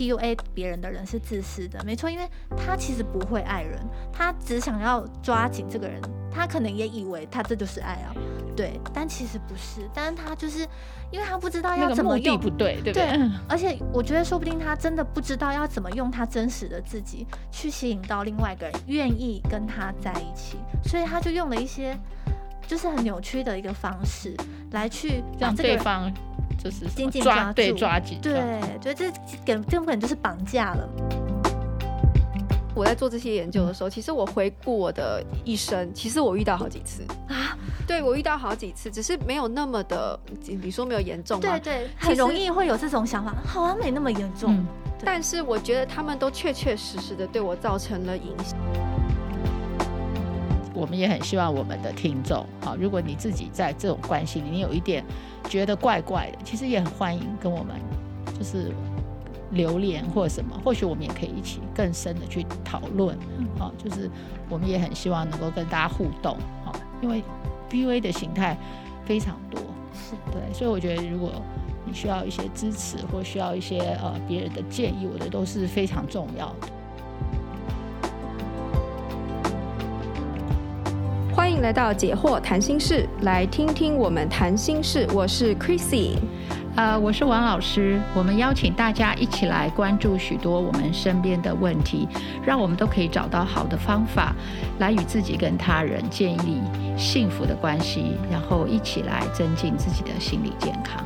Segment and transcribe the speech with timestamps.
[0.00, 3.78] PUA 别人的人是自私的，没错，因为他其实不会爱人，
[4.10, 6.00] 他只想要抓紧这个人，
[6.32, 8.14] 他可能也以为他这就是爱啊，
[8.56, 10.66] 对，但其实不是，但是他就是
[11.10, 13.10] 因为他不知道要怎么用，目的不对，对不对？
[13.10, 21.94] 对， 而且我觉得说不定他真的不知道要怎么用他真实的自己去吸引到另外一个人愿意跟他在一起，所以他就用了一些
[22.66, 24.34] 就是很扭曲的一个方式
[24.70, 26.10] 来去让对方。
[26.62, 28.34] 就是紧紧抓，对抓紧，对，
[28.80, 29.10] 觉得这
[29.44, 30.88] 根根本就是绑架了。
[32.72, 41.40] 我在做这些研究的时候，其实我回顾我的一生，其实我遇到好几次啊， 对我遇到好几次，只是没有那么的，你说没有严重？
[41.40, 44.54] 对对，很容易会有这种想法，好啊没那么严重。
[44.54, 44.66] 嗯，
[45.04, 48.58] 但是我觉得他们都确确实实的对我造成了影响。
[50.80, 55.04] 我们也很希望我们的听众，好，如果你自己在这种关系里，你有一点
[55.46, 57.76] 觉得怪怪的，其实也很欢迎跟我们
[58.38, 58.72] 就是
[59.50, 63.14] 留言或什么，或许我们也可以一起更深的去讨论，
[63.58, 64.10] 好，就是
[64.48, 67.22] 我们也很希望能够跟大家互动，好，因为
[67.68, 68.56] B V 的形态
[69.04, 69.60] 非常多，
[69.92, 71.30] 是对，所以我觉得如果
[71.84, 76.68] 你需要一些支持或需要一些呃别人的建议，我觉得都是非常重要的。
[81.32, 85.06] 欢迎来到解惑谈心事，来听听我们谈心事。
[85.14, 86.16] 我是 Chrissy，
[86.74, 88.00] 呃，我是王老师。
[88.14, 92.08] 我们邀请大家一起来关注许多我们身边的问题，
[92.44, 94.34] 让我们都可以找到好的方法，
[94.80, 96.60] 来与自己跟他人建立
[96.96, 101.00] 幸福的关系，然后一起来增进自己的心理健康。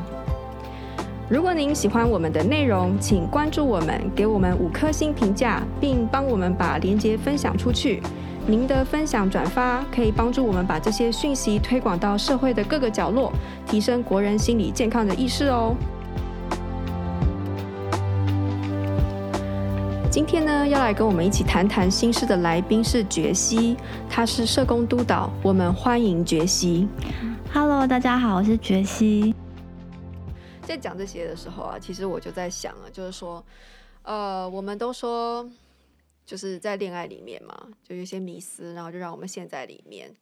[1.29, 8.01] 如果您喜欢我们的内容，请关注我们，给我们五颗星评价，并帮我们把链接分享出去。
[8.47, 13.33] 您的分享转发可以帮助我们把这些讯息推广到社会的各个角落，
[13.65, 15.75] 提升国人心理健康的意识哦。
[20.11, 23.75] 今天呢，要来跟我们一起谈谈心事的来宾是觉西，
[24.07, 26.87] 他是社工督导，我们欢迎觉西。
[27.51, 29.33] Hello，大家好，我是觉西。
[30.61, 33.43] 在讲这些的时候啊，其实我就在想啊，就是说，
[34.03, 35.49] 呃，我们都说。
[36.25, 40.13] 就是在恋爱里面嘛，就有些迷思，然后就让我们陷在里面。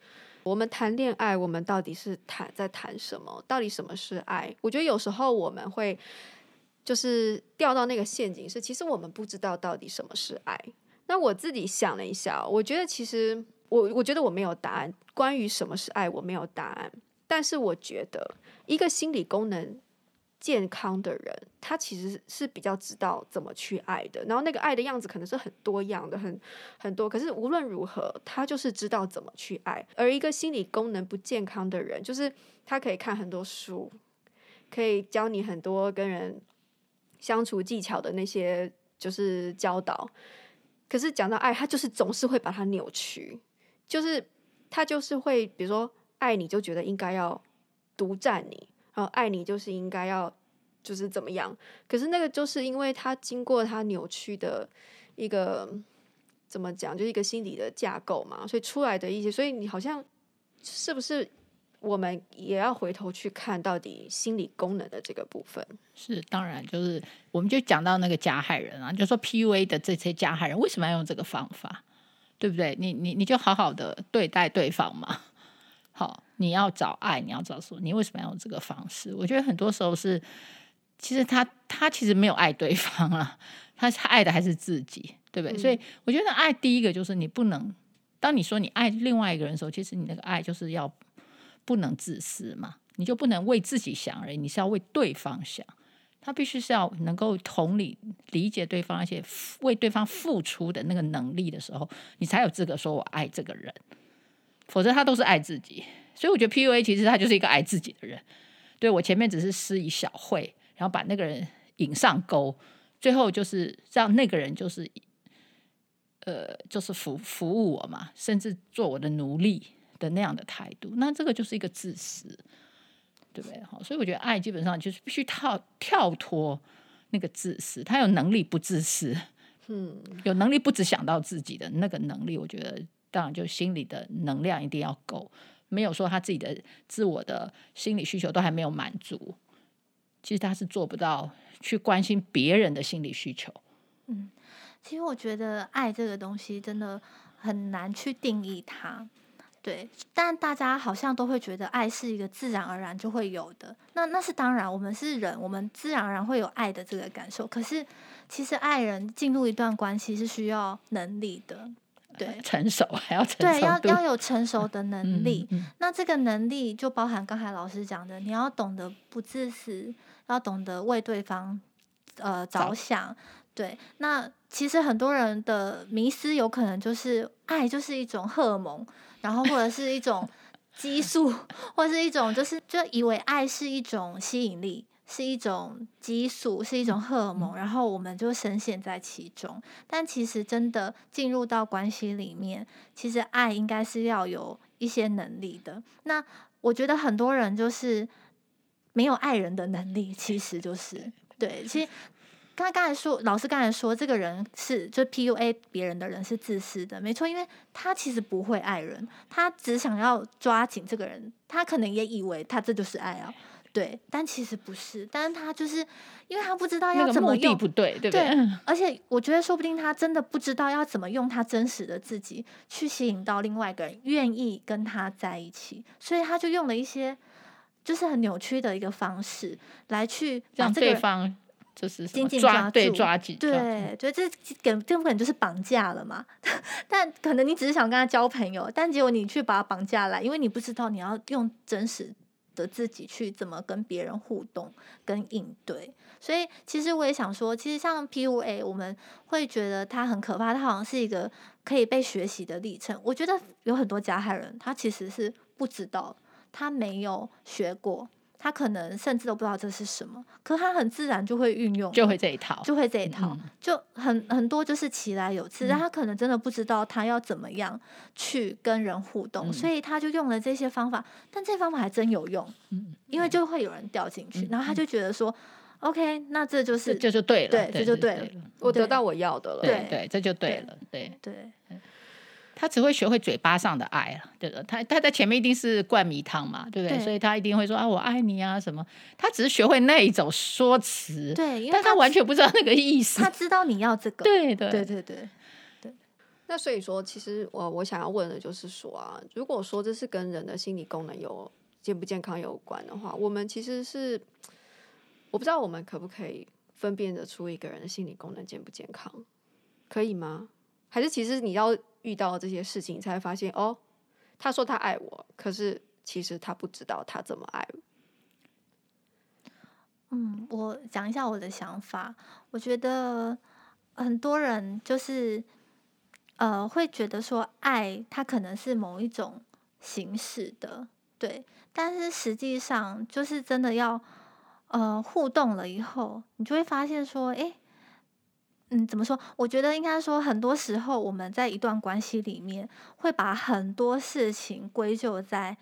[0.44, 3.41] 我们谈恋爱，我们到底是谈在谈什么？
[3.47, 4.53] 到底什么是爱？
[4.59, 5.97] 我觉得有时候我们会
[6.84, 10.59] 就是掉到那个陷阱，是其实我们不知道到底什么是爱。
[11.08, 14.94] 那我自己想了一下，我觉得其实我我觉得我没有答案。
[15.14, 16.91] 关于什么是爱，我没有答案。
[17.25, 18.35] 但是我觉得
[18.66, 19.80] 一个心理功能。
[20.44, 24.22] 健康的人，他其实是比较知道怎么去爱的。
[24.26, 26.38] 然后那个爱的样子可能是很多样的，很
[26.78, 27.08] 很多。
[27.08, 29.88] 可是无论如何，他就是知道怎么去爱。
[29.96, 32.30] 而一个心理功能不健康的人，就是
[32.66, 33.90] 他可以看很多书，
[34.70, 36.42] 可以教你很多跟人
[37.20, 40.09] 相处技巧的那些就是教导。
[40.90, 43.40] 可是讲到爱，他就是总是会把它扭曲，
[43.88, 44.30] 就是
[44.70, 45.90] 他就是会，比如说
[46.20, 47.42] 爱你就觉得应该要
[47.96, 48.68] 独占你。
[48.94, 50.31] 然后爱你就是应该要，
[50.84, 51.56] 就是怎么样？
[51.88, 54.70] 可是那个就是因为他经过他扭曲的
[55.16, 55.74] 一个
[56.48, 60.03] 怎么讲，就是一个心理的架构嘛，所以出来的一些，所以你好像
[60.62, 61.28] 是不是
[61.80, 65.66] 我们也要回头去看到底心理功能的这个部分？
[65.96, 67.02] 是，当然就是
[67.32, 71.84] 我们就讲到那个加害人啊，就说 PUA 的这些加害人为什么要用这个方法，
[72.38, 72.76] 对不对？
[72.80, 75.22] 你你你就好好的对待对方嘛。
[75.96, 77.80] 好，你要找爱，你要找什么？
[77.80, 79.14] 你为什么要用这个方式？
[79.14, 80.20] 我觉得很多时候是，
[80.98, 83.38] 其实他他其实没有爱对方啊，
[83.76, 85.56] 他他爱的还是自己，对不对？
[85.56, 85.59] 嗯。
[85.59, 87.74] 所以我觉得爱第一个就是你不能，
[88.20, 90.92] 当你说你爱另外一个人的时候，其实你那个爱就是要
[91.64, 95.64] 不能自私嘛，你就不能为自己想而已，你是要为对方想，
[96.20, 97.96] 他必须是要能够同理
[98.32, 99.24] 理解对方，而且
[99.62, 101.88] 为对方付出的那个能力的时候，
[102.18, 103.72] 你才有资格说我爱这个人。
[104.73, 105.84] 否则他都是爱自己，
[106.16, 108.19] 所以我觉得 PUA 其实他就是一个爱自己的人。
[108.79, 112.58] 对，我前面只是施以小惠，然后把那个人引上钩，
[112.99, 114.90] 最后就是让那个人就是，
[116.22, 119.61] 呃，就是服服务我嘛，甚至做我的奴隶
[119.99, 120.91] 的那样的态度。
[120.96, 122.28] 那这个就是一个自私，
[123.31, 123.61] 对不对？
[123.66, 126.59] 好，所以我觉得爱基本上就是必须跳跳脱
[127.11, 129.16] 那个自私，他有能力不自私，
[129.67, 132.81] 嗯，有能力不只想到自己的那个能力，我觉得。
[133.14, 135.32] 当然，就心理的能量一定要够，
[135.70, 139.36] 没有说他自己的自我的心理需求都还没有满足，
[140.24, 141.30] 其实他是做不到
[141.60, 143.54] 去关心别人的心理需求。
[144.08, 144.32] 嗯，
[144.82, 147.00] 其实我觉得爱这个东西真的
[147.38, 149.08] 很难去定义它。
[149.62, 153.74] 对，但大家好像都会觉得爱是一个自然而然就会有的。
[153.94, 157.48] 那那是当然，我们是人，我们自然而然会有爱的这个感受。
[157.48, 157.86] 可是，
[158.28, 161.72] 其实爱人进入一段关系是需要能力的，
[162.18, 165.48] 对，成熟 还要成熟，对，要要有成熟的 能力。
[165.52, 169.94] 嗯嗯嗯、那这个能力就包含刚才老师讲的，你要懂得不自私，
[170.28, 171.60] 要懂得为对方
[172.18, 173.16] 呃着想。
[173.56, 178.84] 对，那其实很多人的迷失有可能就是爱就是一种荷尔蒙，
[179.22, 180.28] 然后或者是一种
[180.76, 181.32] 激素，
[181.76, 189.61] 或者是一种就是就以为爱是一种吸引力，是一种激素，是一种荷尔蒙，然后我们就深陷在其中。
[189.88, 192.66] 但其实真的进入到关系里面，
[192.96, 195.82] 其实爱应该是要有一些能力的。
[196.03, 196.23] 那
[196.61, 198.08] 我觉得很多人就是
[198.94, 201.90] 没有爱人的能力，其实就是对，其实。
[202.55, 213.34] 刚刚才说，老师刚才说，这个人是就 PUA 别人的人是自私的，没错，因为他其实不会爱人，他只想要抓紧这个人，他可能也以为他这就是爱啊，
[213.73, 215.85] 对，但其实不是，但是他就是
[216.28, 218.29] 因为他不知道要怎么用，不对，对不对？
[218.29, 227.17] 对，而且我觉得说不定他真的不知道要怎么用他真实的自己去吸引到另外一个人愿意跟他在一起，所以他就用了一些
[227.84, 231.35] 就是很扭曲的一个方式来去让对方。
[231.76, 234.29] 就是紧紧抓，对，抓紧，对，对，这
[234.61, 236.23] 根根本就是绑架了嘛。
[236.87, 242.14] 但可能你只是想跟他交朋友，但结果你去把他绑架来，因为你不知道你要用真实
[242.55, 244.73] 的自己去怎么跟别人互动
[245.05, 245.94] 跟应对。
[246.20, 248.96] 所以其实我也想说，其实像 PUA，我们
[249.26, 251.29] 会觉得它很可怕，它好像是一个
[251.64, 253.00] 可以被学习的历程。
[253.03, 256.15] 我觉得有很多加害人，他其实是不知道，
[256.51, 258.08] 他没有学过。
[258.43, 267.79] 他可能甚至都不知道这是什么，可他很自然就会运用，就会这一套，就会这一套，嗯、就很很多就是其来有自，但他可能真的不知道他要怎么样
[268.13, 275.34] 去跟人互动，嗯、所以他就用了这些方法，但这方法还真有用，嗯、因为就会有人掉进去，嗯、然后他就觉得说、
[275.79, 278.27] 嗯、，OK，那这就是这就对了，对，这就对了，
[278.60, 281.50] 我得到我要的了，对对，这就对了，对对。
[282.53, 284.63] 对他只会学会嘴巴上的爱了，对的。
[284.63, 286.98] 他他在前面一定是灌迷汤嘛，对不对？
[286.98, 288.86] 对，所以他一定会说啊，我爱你啊什么。
[289.17, 293.22] 他只是学会那一种说辞，对，但他完全不知道那个意思。
[293.22, 295.29] 他知道你要这个， 对对对对对
[295.82, 295.94] 对。
[296.48, 301.50] 那所以说，其实我我想要问的就是说啊，如果说这是跟人的心理功能有
[301.82, 304.22] 健不健康有关的话，我们其实是
[305.32, 309.12] 我不知道我们可不可以分辨得出一个人的心理功能健不健康，
[309.89, 310.50] 可以吗？
[310.93, 311.75] 还是其实你要？
[312.03, 313.77] 遇到这些事情，你才会发现哦，
[314.38, 317.79] 他说他爱我，可是其实他不知道他怎么爱我。
[320.10, 322.13] 嗯，我讲一下我的想法。
[322.51, 323.38] 我觉得
[323.93, 325.41] 很多人就是
[326.36, 329.41] 呃，会觉得说爱他可能是某一种
[329.79, 330.86] 形式的，
[331.17, 331.45] 对。
[331.72, 334.01] 但是实际上，就是真的要
[334.67, 337.53] 呃互动了以后，你就会发现说，哎。
[338.74, 339.20] 嗯，怎么说？
[339.36, 342.67] 我觉得应该说，很多时候我们在一段关系里面，
[342.98, 345.55] 会把很多事情归咎在，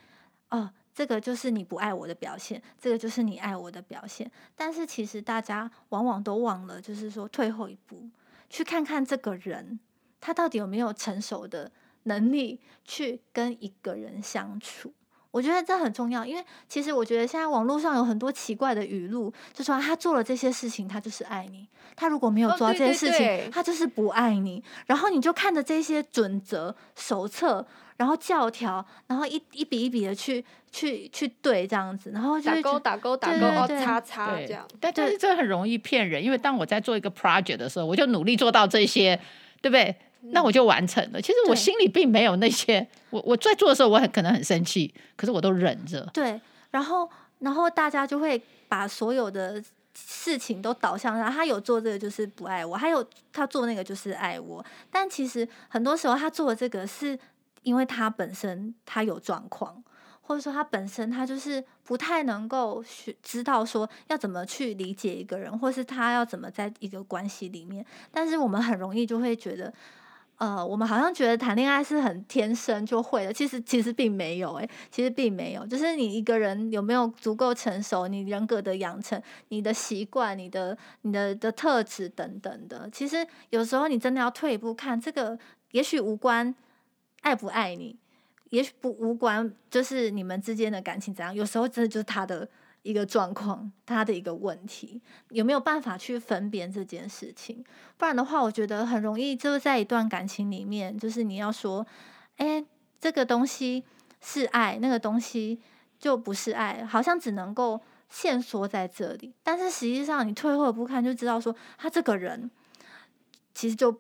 [0.50, 4.32] 哦，这个就是你不爱我的表现，这个就是你爱我的表现。
[4.56, 8.10] 但是其实大家往往都忘了，就是说退后一步，
[8.50, 9.78] 去看看这个人，
[10.22, 11.70] 他到底有没有成熟的
[12.04, 14.94] 能力去跟一个人相处。
[15.32, 24.62] 我觉得这很重要，因为其实我觉得现在网络上有很多奇怪的语录，就说他做了这些事情，他就是爱你；他如果没有做这些事情，哦、对对对，他就是不爱你。
[24.88, 34.68] 然后你就看着这些准则手册，然后教条，然后一一笔一笔的去去去对这样子，然后就打勾打勾打勾哦，叉叉这样。
[34.82, 39.18] 但但是这很容易骗人，因为当我在做一个 project 的时候，我就努力做到这些，
[39.62, 39.96] 对不对？
[40.30, 41.22] 那我就完成了。
[41.22, 46.08] 其实我心里并没有那些，我我在做的时候，我很可能很生气，可是我都忍着。
[46.14, 47.10] 对，然后
[47.40, 49.64] 然后大家就会把所有的
[49.96, 54.64] 事情都导向他，他有做这个就是不爱我，还有他做那个就是爱我。
[54.90, 57.18] 但其实很多时候他做的这个是
[57.64, 59.84] 因为他本身他有状况。
[60.24, 67.86] 或者说他本身他就是不太能够学知道说要怎么去理解一个人，或是他要怎么在一个关系里面。
[68.14, 69.74] 但是我们很容易就会觉得，
[70.42, 75.64] 呃，我们好像觉得谈恋爱是很天生就会的，其实其实并没有，诶，其实并没有。
[75.68, 85.38] 就是你一个人有没有足够成熟，你人格的养成、你的习惯、你的你的的特质等等的，其实有时候你真的要退一步看，这个
[85.74, 86.56] 也许无关
[87.22, 87.96] 爱不爱你。
[88.50, 91.36] 也许不无关，就是你们之间的感情怎样？
[91.36, 92.50] 有时候真的就是他的
[92.84, 97.64] 一个状况，他的一个问题，有没有办法去分辨这件事情？
[97.98, 101.86] 不然的话，我觉得很容易就是在一段感情里面，就是你要说，
[102.38, 102.66] 哎，
[103.00, 103.84] 这个东西
[104.20, 105.60] 是爱，那个东西
[106.00, 109.34] 就不是爱，好像只能够线索在这里。
[109.44, 112.50] 但是实际上，你退后一步看，就知道说他这个人
[113.54, 114.00] 其实就。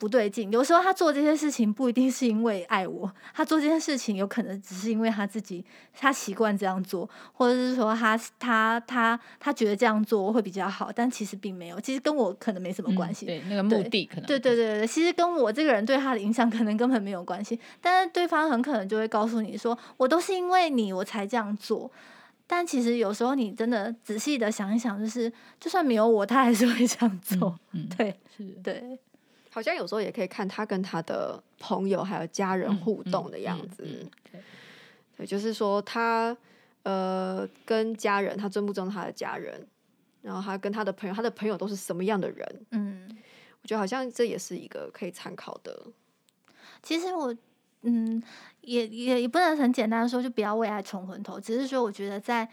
[0.00, 13.26] 不对劲，有时候他做这些事情不一定是因为爱我，他做这件事情有可能只是因为他自己，他习惯这样做，或者是说他他他他觉得这样做会比较好，但其实并没有，其实跟我可能没什么关系。
[13.26, 14.24] 嗯、对，那个目的可能。
[14.24, 21.92] 对对对对，其实跟我这个人对他的影响可能根本没有关系，但是对方很可能就会告诉你说，我都是因为你我才这样做，
[22.46, 25.30] 但其实有时候你真的仔细的想一想，就是
[25.60, 27.60] 就算没有我，他还是会这样做。
[27.72, 28.98] 嗯，嗯对，是，对。
[29.52, 34.08] 好像有时候也可以看他跟他的朋友还有家人互动的样子，
[35.16, 36.36] 对，就是说他
[36.84, 39.66] 呃跟家人，他尊不尊重他的家人，
[40.22, 42.66] 然后他跟他的朋友，他的朋友都是什么样的人？
[42.70, 43.08] 嗯，
[43.60, 45.86] 我觉得好像这也是一个可以参考的。
[46.82, 47.36] 其实我
[47.82, 48.22] 嗯
[48.60, 52.48] 也也也不能很简单的说就不要为爱冲昏头，只是说我觉得在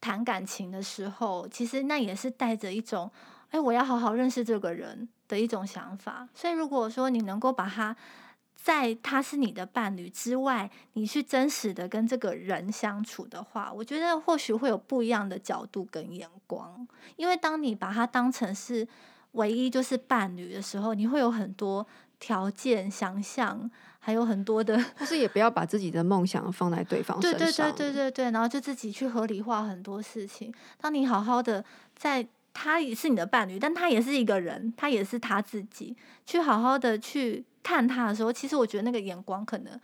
[0.00, 3.10] 谈感情的时候，其实那也是带着一种
[3.50, 5.08] 哎，我要好好认识这个人。
[5.28, 7.94] 的一种想法，所以如果说你能够把他
[8.56, 16.86] 在他是你的伴侣之外，你去真实的跟这个人相处的话，我觉得或许会有不一样的角度跟眼光。
[17.16, 18.86] 因为当你把他当成是
[19.32, 21.86] 唯一就是伴侣的时候，你会有很多
[22.18, 23.70] 条件、想象，
[24.00, 27.38] 还有很多的，但是也不要把自己的梦想放在对方身上。
[27.38, 30.52] 对对对对对对，然后就自己去合理化很多事情。
[30.78, 32.26] 当你好好的在。
[32.60, 35.96] 他也是你的伴侣，但他也是一个人，他也是他自己。
[36.26, 39.80] 去好好的去看他的时候，其实我觉得那个眼光可能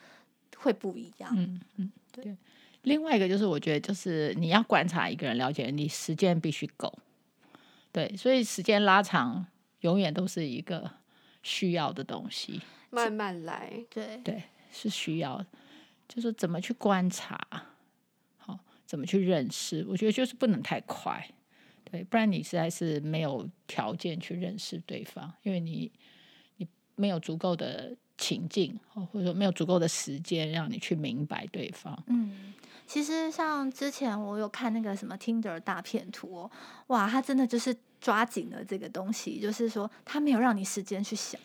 [0.57, 1.31] 会不一样。
[1.37, 2.37] 嗯嗯，对。
[2.83, 6.93] 另外一个就是，我觉得就是你要观察一个人，了解你时间必须够。
[7.93, 9.47] 对，所以时间拉长，
[9.83, 10.91] 永远都是一个
[11.45, 12.61] 需要的东西。
[12.91, 15.47] 慢慢来，对对，是需要。
[16.09, 17.41] 就是怎么去观察，
[18.39, 19.87] 好，怎么去认识？
[19.89, 21.31] 我觉得就是不能太快。
[21.95, 25.93] 对，不然你实在是没有条件去认识对方，因为你
[26.57, 31.97] 你没有足够的情境，或者说没有足够的时间让你去明白对方。
[32.09, 32.53] 嗯，
[32.85, 36.51] 其实像之前我有看那个什么 Tinder 大片图哦，
[36.89, 41.41] 哇，他真的就是抓紧了这个东西，就是说他没有让你时间去想，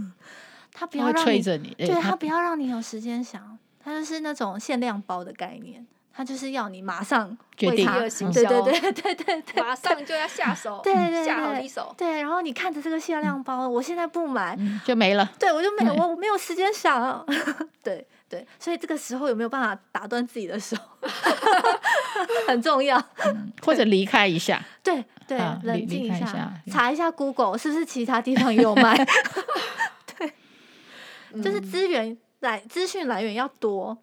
[0.72, 5.86] 他不要催着你，对，他不要让你有时间想，他就是那种限量包的概念。
[6.16, 7.86] 他就是要你马上决定，
[8.32, 11.94] 对对对对对对，马上就要下手，对对对，下好一手。
[11.98, 15.30] 对，然后你看着这个限量包，我现在不买就没了。
[15.38, 17.22] 对，我就没，我没有时间想。
[17.84, 20.74] 对对，所以这个时候有没有办法打断自己的手，
[22.48, 22.98] 很重要。
[23.62, 28.96] 或者离开一下，对对，冷静一下，查一下 Google 是不是其他地方也有卖。
[30.16, 30.32] 对，
[31.42, 33.98] 就是资源来，资讯来源要多。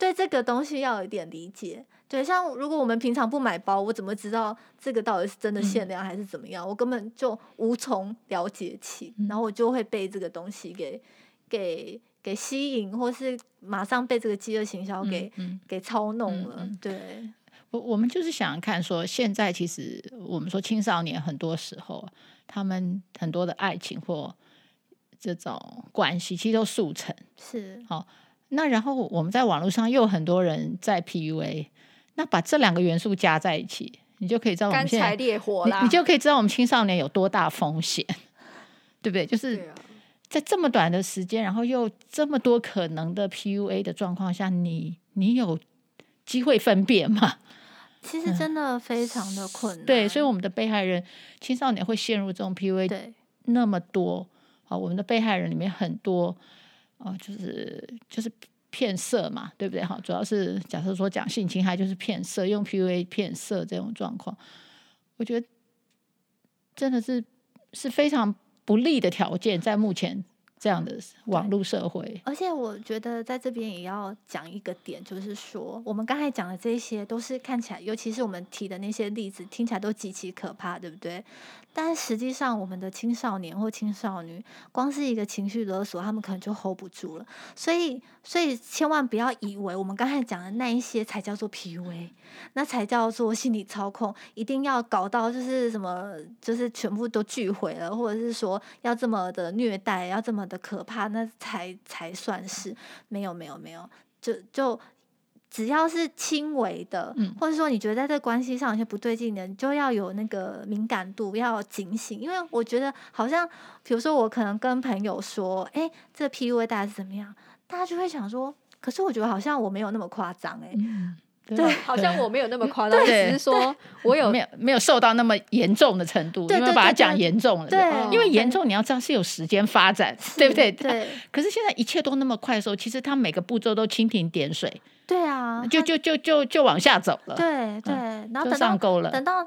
[0.00, 6.66] 对这个东西要有一点理解，对，像如果我们平常不买包，我怎么知道这个到底是真的限量还是怎么样？
[6.66, 10.98] 嗯、我根本就无从了解起，然后我就会被这个东西给
[11.50, 16.56] 给给吸引，或是马上被这个饥饿行销给、嗯、给操弄了。
[16.60, 17.28] 嗯、对，
[17.70, 22.08] 我我们就是想看说，现在其实我们说青少年很多时候，
[22.46, 24.34] 他们很多的爱情或
[25.18, 28.06] 这种关系，其实都速成，是好。
[28.50, 31.66] 那然后我们在网络上又有很多人在 PUA，
[32.16, 38.04] 那把这两个元素加在一起，你就可以知道我们现在烈火啦，你，你就可以知道我们青少年有多大风险，
[39.00, 39.24] 对不对？
[39.24, 39.72] 就是
[40.28, 45.58] 在这么短的时间，然后又这么多可能的 PUA 的状况下，你你有
[46.26, 47.38] 机会分辨吗？
[48.02, 49.84] 其实真的非常的困难。
[49.84, 51.04] 嗯、对，所以我们的被害人
[51.40, 53.12] 青少年会陷入这种 PUA，
[53.44, 54.26] 那么多
[54.68, 56.36] 啊，我们的被害人里面很多。
[57.00, 58.30] 哦，就是就是
[58.70, 59.84] 骗色嘛，对不对？
[59.84, 64.36] 哈，主要是假设说讲性侵害就是骗色，用 PUA 骗色这种状况，
[65.16, 65.46] 我觉得
[66.76, 67.24] 真的是
[67.72, 70.24] 是非常不利的条件，在目前
[70.60, 72.20] 这样的网络社会。
[72.24, 81.24] 而且我觉得在这边也要讲一个点，就是说我们刚才讲的这些都是看起来，尤其是我们提的那些例子，听起来都极其可怕，对不对？
[81.72, 87.24] 但实际上，我们的青少年或青少女，光是一个情绪勒索，他们可能就 hold 不住了。
[87.54, 92.10] 所以，所以千万不要以为我们刚才讲的那一些才叫做 PUA，
[92.54, 102.76] 那才叫做心理操控，一定要搞到就是什么，就是全部都拒毁了，或者是说要这么的虐待，要这么的可怕，那才才算是。
[103.08, 103.88] 没有，没有，没有，
[104.20, 104.78] 就就。
[105.52, 112.20] 只要是轻微的，或者说你觉得在这关系上有些不对劲的，你就要有那个敏感度，要警醒。
[112.20, 113.44] 因为我觉得好像，
[113.82, 117.34] 比如说我可能跟朋友说，哎，这 PUA 大概是怎么样，
[117.66, 120.70] 大家就会想说，可是我觉得好像我没有那么夸张哎。
[120.78, 121.16] 嗯
[121.46, 127.68] 对，好像我没有那么夸张，只是说我有没有没有受到那么严重的程度，因为把它讲严重了。
[127.68, 127.78] 对，
[128.12, 130.70] 因为严重你要知道是有时间发展，对不对？
[130.70, 131.08] 对。
[131.32, 134.80] 可是现在一切都那么快的时候，其实它每个步骤都蜻蜓点水。
[135.06, 137.34] 对啊，就就就就就往下走了。
[137.34, 137.92] 对对，
[138.32, 139.44] 然后等到上钩了，等到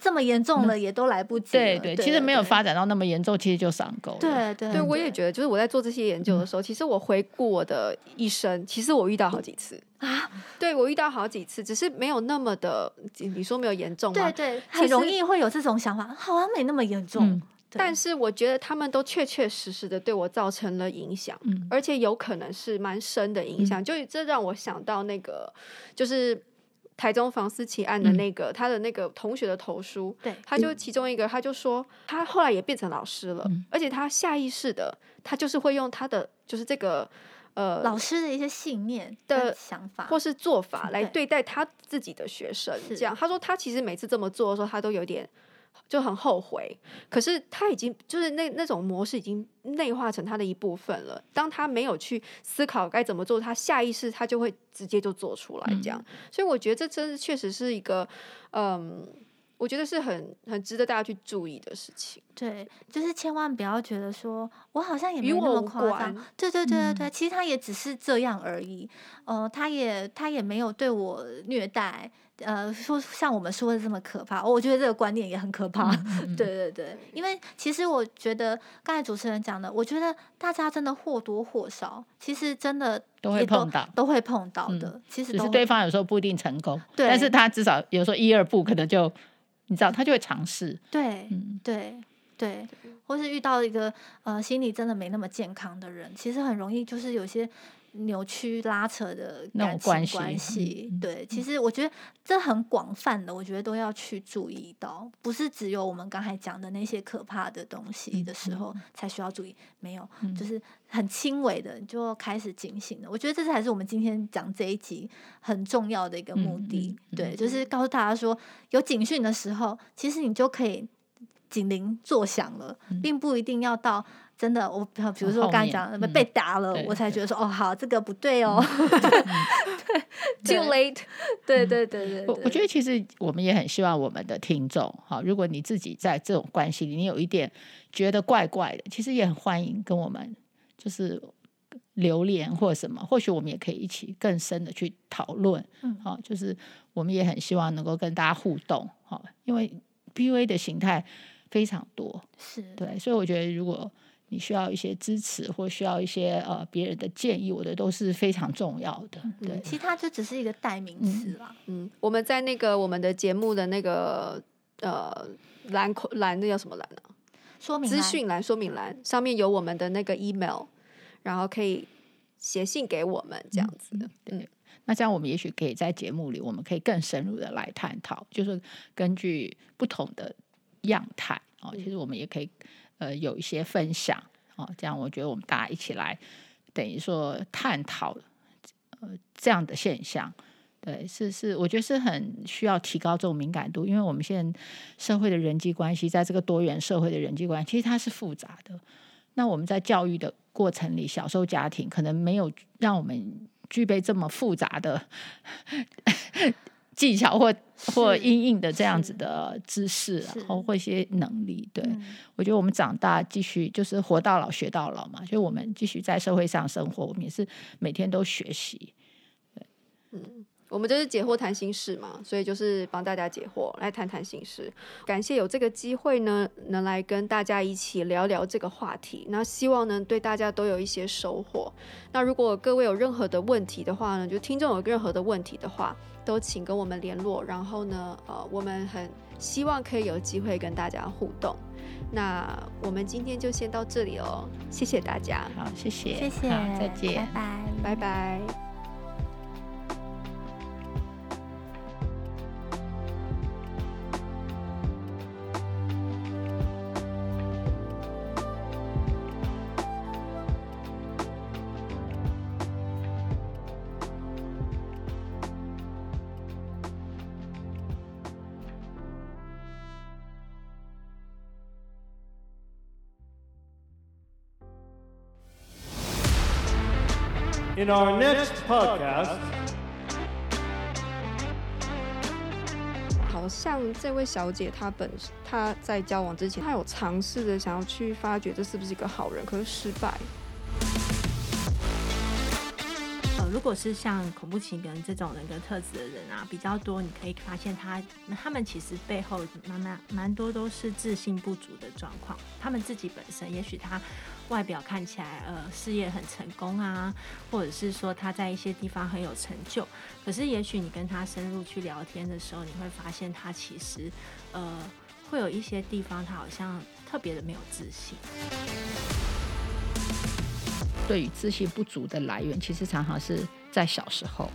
[0.00, 1.52] 这么严重了，也都来不及。
[1.52, 4.18] 对对，其实没有发展到那么严重，其实就上钩了。
[4.18, 10.30] 对对，对我也觉得，就是我在做这些研究的时候，其实我回顾我的一生，其实我遇到好几次啊。
[10.58, 14.30] 对我遇到好几次，只是没有那么的，你说没有严重吗？
[14.32, 17.40] 对对，很容易会有这种想法，好像没那么严重。
[17.74, 23.80] 但是我觉得他们都确确实实的对我造成了影响，嗯，而且有可能是蛮深的影响。
[23.80, 25.50] 嗯、就这让我想到那个，
[25.96, 26.38] 就是
[26.96, 37.08] 台中房思琪案的那个、嗯、他的那个同学的投书，对，他就其中一个，他就说他后来也变成老师了，嗯、而且他下意识的，他就是会用他的就是这个
[37.54, 41.26] 呃老师的一些信念的想法或是做法来对。
[41.26, 45.28] 待他自己的学生，这样他说他其实每次这么做的时候，他都有点。
[45.92, 46.74] 就很后悔，
[47.10, 51.22] 可是他已经就是那那种模式已经内化成他的一部分了。
[51.34, 56.02] 当他没有去思考该怎么做，他下意识他就会直接就做出来这样。
[56.08, 58.08] 嗯、所以我觉得这真的确实是一个，
[58.52, 59.06] 嗯，
[59.62, 62.20] 我觉得是很很值得大家去注意的事情。
[62.34, 66.12] 对，就是千万不要觉得说我好像也没那么夸张。
[66.36, 68.90] 对对对对对，嗯、其实他也只是这样而已。
[69.24, 72.10] 呃，他也他也没有对我虐待。
[72.38, 75.94] 呃，说像我们说的这么可怕，我觉得这个观念也很可怕。
[75.94, 84.88] 嗯 嗯、对对对，因为其实我觉得刚才主持人讲的，我觉得大家真的或多或少，其实真的都，都会碰到，都会碰到的。
[84.88, 89.12] 嗯、其实只是对方有时候不一定成功，对但是他至少有时候一二步可能就，
[89.72, 90.78] 你知道，他就会尝试。
[90.90, 91.96] 对，嗯、对
[92.36, 92.68] 对，
[93.06, 97.48] 或是遇到一个呃心理真的没那么健康的人，其实很容易就是有些。
[97.94, 101.94] 扭曲拉扯的感情关系，嗯、对，其实我觉得
[102.24, 113.08] 这很广泛的，我觉得都要去注意到，不是只有我们刚才讲的那些可怕的东西的时候才需要注意，没有，嗯、就是很轻微的就开始警醒了。
[113.10, 115.08] 我觉得这才是我们今天讲这一集
[115.40, 118.36] 很重要的一个目的，嗯、对，就是告诉大家说，
[118.70, 120.88] 有警讯的时候，其实你就可以
[121.50, 124.02] 警铃作响了，嗯、并不一定要到。
[124.42, 128.60] 真的，我比如说我刚才讲被打了，我才觉得说哦，好，这个不对哦。
[130.42, 130.98] 对，too late。
[131.46, 132.26] 对对对对。
[132.26, 137.48] 我我觉得其实我们也很希望我们的听众，哈，如果你自己在这种关系里，你有一点
[137.92, 140.34] 觉得怪怪的，其实也很欢迎跟我们
[140.76, 141.22] 就是
[141.94, 145.64] 留言或什么，或许我们也可以一起更深的去讨论。
[145.82, 146.56] 嗯，好，就是
[146.94, 149.72] 我们也很希望能够跟大家互动，好，因为
[150.16, 151.04] PUA 的形态
[151.48, 153.88] 非常多，是对，所以我觉得如果。
[154.32, 159.20] 你需要一些支持，或需要一些呃别人的建议，我觉得都是非常重要的。
[159.42, 161.54] 对，其实它就只是一个代名词啦。
[161.66, 164.42] 嗯，我们在那个我们的节目的那个
[164.80, 165.28] 呃
[165.64, 167.02] 栏栏，那叫什么栏呢？
[167.60, 170.62] 说明资讯栏、说明栏上面有我们的那个 email，
[171.22, 171.86] 然后可以
[172.38, 174.06] 写信给我们这样子的。
[174.06, 174.48] 嗯，对。
[174.86, 178.58] 那这样我们也许可以在节目里，我们可以更深入的来探讨，就是
[178.94, 180.34] 根据不同的
[180.82, 182.48] 样态哦，其实我们也可以。
[182.98, 184.22] 呃，有一些分享
[184.56, 186.18] 哦，这样我觉得我们大家一起来，
[186.72, 188.16] 等于说探讨
[189.00, 190.32] 呃这样的现象，
[190.80, 194.60] 对，是是，我觉得是很需要提高这种敏感度，因为我们现在
[194.98, 198.78] 社会的人际关系，在这个多元社会的人际关系，其实它是复杂的。
[199.34, 205.06] 那我们在教育的过程里，小时候家庭可能没有让我们具备这么复杂的。
[206.94, 207.54] 技巧或
[207.94, 212.04] 或阴影的这样子的知识，然后或一些能力，对、嗯、
[212.36, 217.46] 我觉得我们长大继续就是活到老学到老嘛，就我们继续在社会上生活，我们也是
[217.78, 218.94] 每天都学习。
[219.54, 219.66] 对，
[220.12, 220.44] 嗯。
[220.72, 224.72] 我们就是解惑谈心事嘛，所以就是帮大家解惑，来谈谈心事。
[225.04, 229.26] 感谢有这个机会呢，能来跟大家一起聊聊这个话题。
[229.28, 231.70] 那希望呢，对大家都有一些收获。
[232.10, 237.44] 那如果各位有任何的问题的话呢，就听众有任何的问题的话，都请跟我们联络。
[237.44, 241.54] 然后呢，呃，我们很希望可以有机会跟大家互动。
[242.10, 245.46] 那我们今天就先到这里哦，谢谢大家。
[245.54, 248.71] 好，谢谢，谢谢，再见，拜拜，拜拜。
[277.82, 279.38] In our next podcast,
[283.28, 285.10] 好像这位小姐她本
[285.44, 290.14] 她在交往之前，她有尝试着想要去发掘这是不是一个好人，可是失败。
[293.52, 298.02] 如果是像恐怖情人这种人格特质的人啊，比较多，你可以发现他
[298.42, 302.38] 他们其实背后蛮蛮蛮多都是自信不足的状况。
[302.58, 304.00] 他们自己本身，也许他
[304.48, 307.14] 外表看起来呃事业很成功啊，
[307.50, 309.86] 或者是说他在一些地方很有成就，
[310.24, 314.10] 可是也许你跟他深入去聊天的时候，你会发现他其实
[314.52, 314.82] 呃
[315.30, 318.16] 会有一些地方他好像特别的没有自信。
[321.12, 324.50] 对于自信不足的来源，其实常常是在小时候。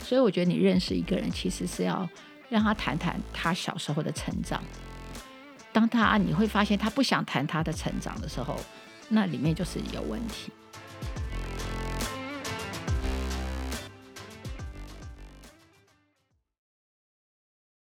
[0.00, 2.06] 所以我觉得你认识一个人，其实是要
[2.50, 4.62] 让他谈谈他小时候的成长。
[5.72, 8.60] 当他你会发现他不想谈他的成长的时候，
[9.08, 10.52] 那里面就是有问题。